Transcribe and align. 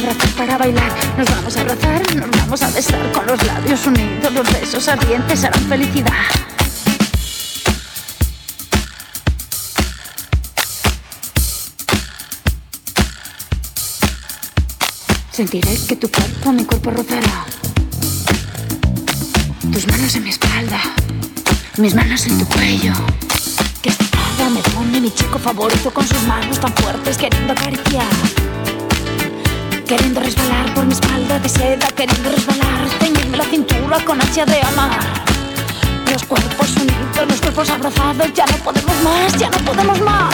abrazar 0.00 0.30
para 0.30 0.58
bailar. 0.58 0.92
Nos 1.16 1.30
vamos 1.30 1.56
a 1.56 1.60
abrazar, 1.60 2.16
nos 2.16 2.30
vamos 2.30 2.62
a 2.62 2.70
besar 2.70 3.12
con 3.12 3.26
los 3.26 3.46
labios 3.46 3.86
unidos. 3.86 4.32
Los 4.32 4.52
besos 4.52 4.88
ardientes 4.88 5.44
harán 5.44 5.64
felicidad. 5.68 6.12
Sentiré 15.32 15.78
que 15.88 15.96
tu 15.96 16.10
cuerpo 16.10 16.52
mi 16.52 16.64
cuerpo 16.64 16.90
rozará. 16.90 17.44
Tus 19.72 19.86
manos 19.86 20.14
en 20.16 20.24
mi 20.24 20.30
espalda, 20.30 20.80
mis 21.76 21.94
manos 21.94 22.26
en 22.26 22.38
tu 22.38 22.46
cuello. 22.46 22.92
Que 23.82 23.90
espada 23.90 24.50
me 24.50 24.60
pone 24.74 25.00
mi 25.00 25.10
chico 25.10 25.38
favorito 25.38 25.90
con 25.92 26.06
sus 26.06 26.22
manos 26.24 26.58
tan 26.60 26.74
fuertes 26.74 27.16
queriendo 27.16 27.52
acariciar. 27.52 28.59
Queriendo 29.90 30.20
resbalar 30.20 30.72
por 30.72 30.86
mi 30.86 30.92
espalda 30.92 31.40
de 31.40 31.48
seda, 31.48 31.88
queriendo 31.88 32.30
resbalar, 32.30 32.88
ceñirme 33.00 33.36
la 33.36 33.44
cintura 33.44 33.98
con 34.04 34.20
ansia 34.20 34.46
de 34.46 34.62
amar. 34.62 35.00
Los 36.12 36.22
cuerpos 36.26 36.76
unidos, 36.76 37.26
los 37.28 37.40
cuerpos 37.40 37.70
abrazados, 37.70 38.32
ya 38.32 38.46
no 38.46 38.56
podemos 38.58 38.94
más, 39.02 39.36
ya 39.36 39.50
no 39.50 39.58
podemos 39.58 40.00
más. 40.02 40.32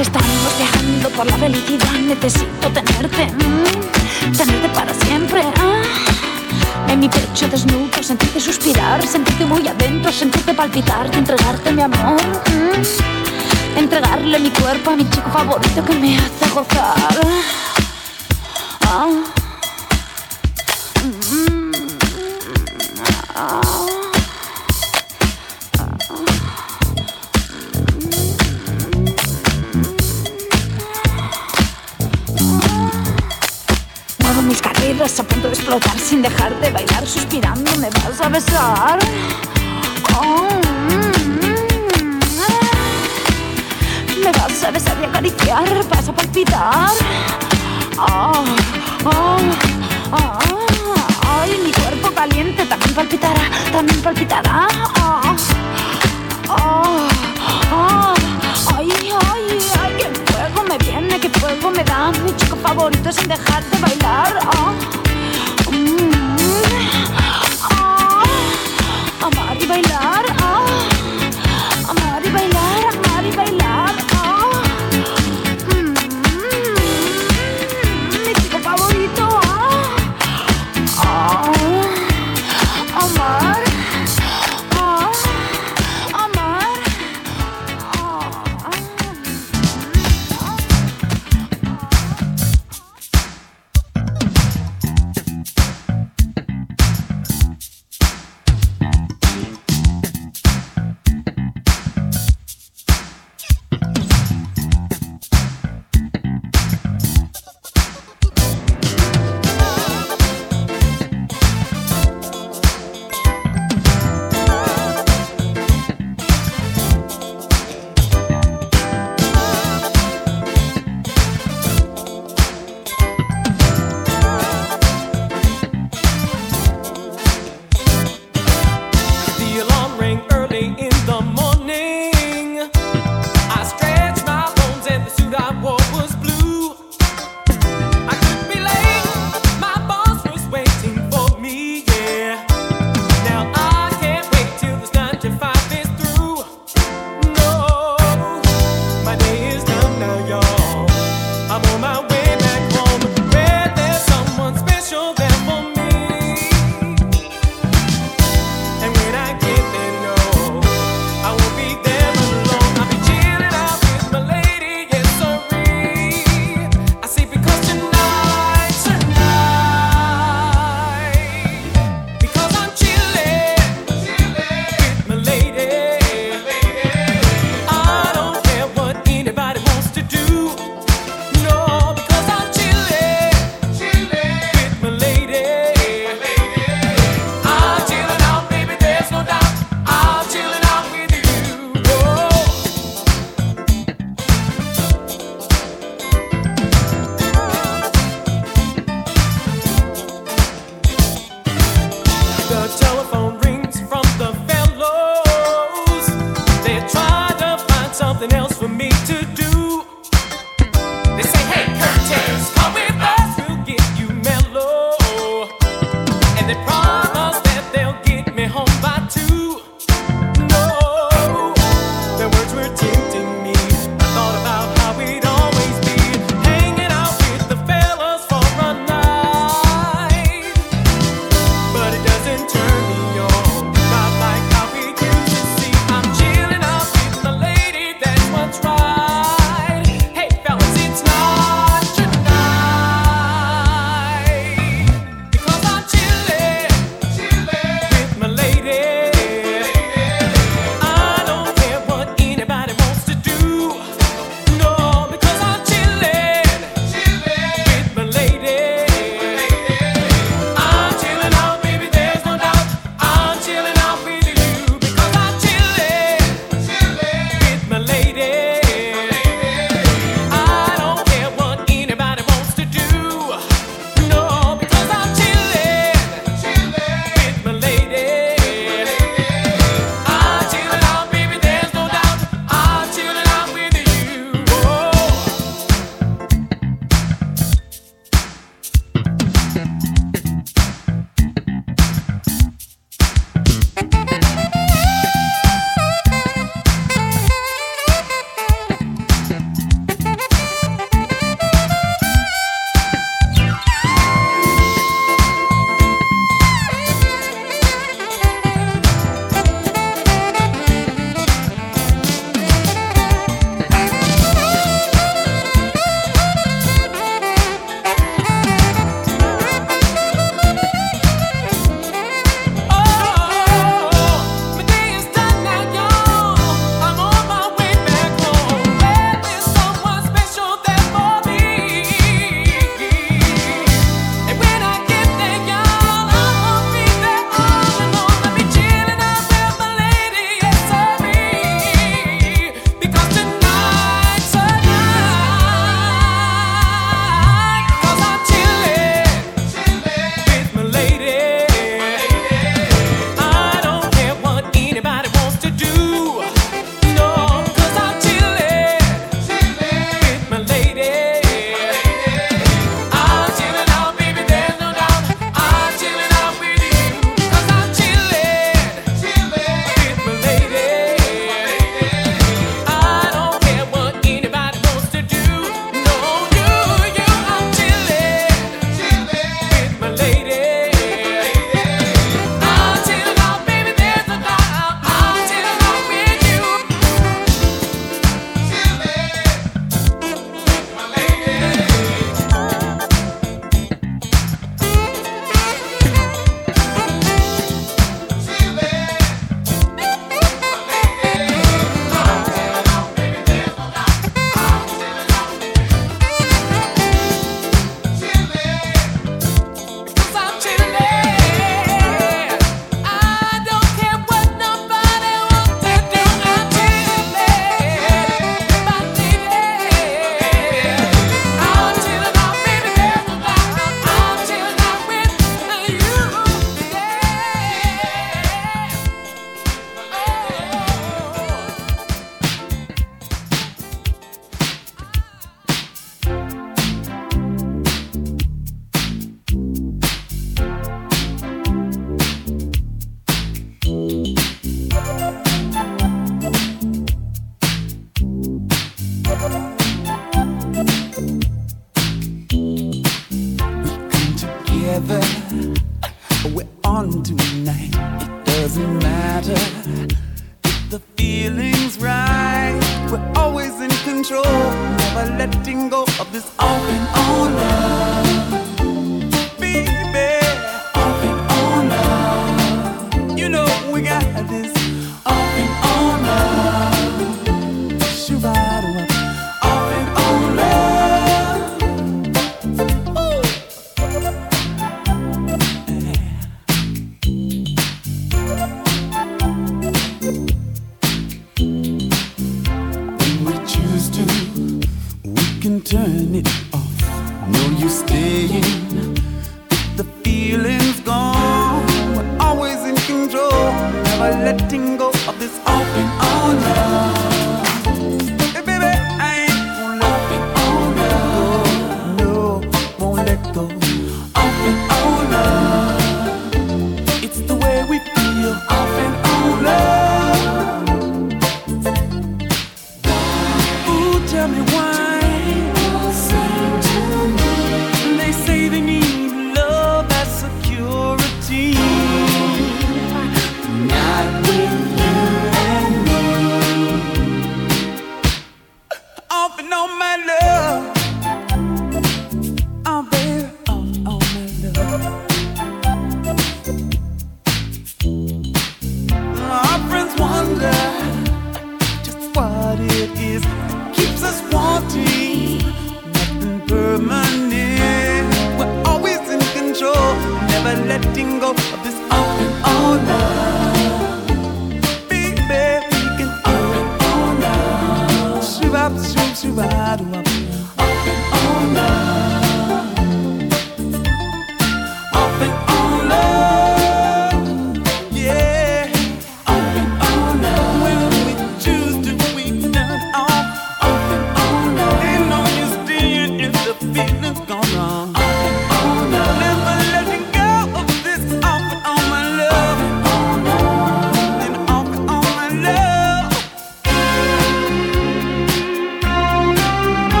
Estamos 0.00 0.52
viajando 0.58 1.10
por 1.10 1.26
la 1.26 1.36
felicidad, 1.36 1.92
necesito 1.92 2.68
tenerte, 2.74 3.26
mm, 3.26 4.32
tenerte 4.36 4.68
para 4.70 4.92
siempre. 4.92 5.44
ah. 5.58 6.88
En 6.88 6.98
mi 6.98 7.08
pecho 7.08 7.46
desnudo, 7.46 8.02
sentirte 8.02 8.40
suspirar, 8.40 9.06
sentirte 9.06 9.44
muy 9.44 9.68
adentro, 9.68 10.10
sentirte 10.10 10.52
palpitar 10.54 11.06
entregarte 11.14 11.70
mi 11.70 11.82
amor. 11.82 12.20
mm. 12.50 13.78
Entregarle 13.78 14.40
mi 14.40 14.50
cuerpo 14.50 14.90
a 14.90 14.96
mi 14.96 15.08
chico 15.08 15.30
favorito 15.30 15.84
que 15.84 15.94
me 15.94 16.18
hace 16.18 16.48
gozar. 16.52 17.16
A 35.18 35.22
punto 35.22 35.48
de 35.48 35.54
explotar 35.54 35.98
sin 35.98 36.20
dejar 36.20 36.54
de 36.60 36.70
bailar, 36.70 37.06
suspirando 37.06 37.74
me 37.78 37.88
vas 37.88 38.20
a 38.20 38.28
besar. 38.28 38.98
Oh, 40.16 40.48
mm, 40.90 41.12
mm. 41.96 42.20
Me 44.22 44.30
vas 44.32 44.62
a 44.64 44.70
besar 44.70 44.96
y 45.00 45.04
acariciar, 45.06 45.88
vas 45.88 46.08
a 46.08 46.12
palpitar. 46.12 46.90
Oh, 47.96 48.44
oh. 49.08 49.38
Ay, 51.26 51.60
mi 51.64 51.72
cuerpo 51.72 52.10
caliente 52.14 52.64
también 52.66 52.94
palpitará, 52.94 53.50
también 53.72 54.02
palpitará. 54.02 54.68
Oh. 56.48 56.94
Ay, 58.76 58.88
ay, 59.30 59.92
qué 59.98 60.08
fuego 60.32 60.62
me 60.68 60.78
viene, 60.78 61.20
qué 61.20 61.28
fuego 61.30 61.70
me 61.70 61.84
da 61.84 62.10
mi 62.10 62.34
chico 62.36 62.56
favorito 62.56 63.12
sin 63.12 63.28
dejar 63.28 63.64
de 63.64 63.78
bailar. 63.78 64.38
Oh. 64.56 64.72
Y 69.60 69.66
bailar. 69.66 70.07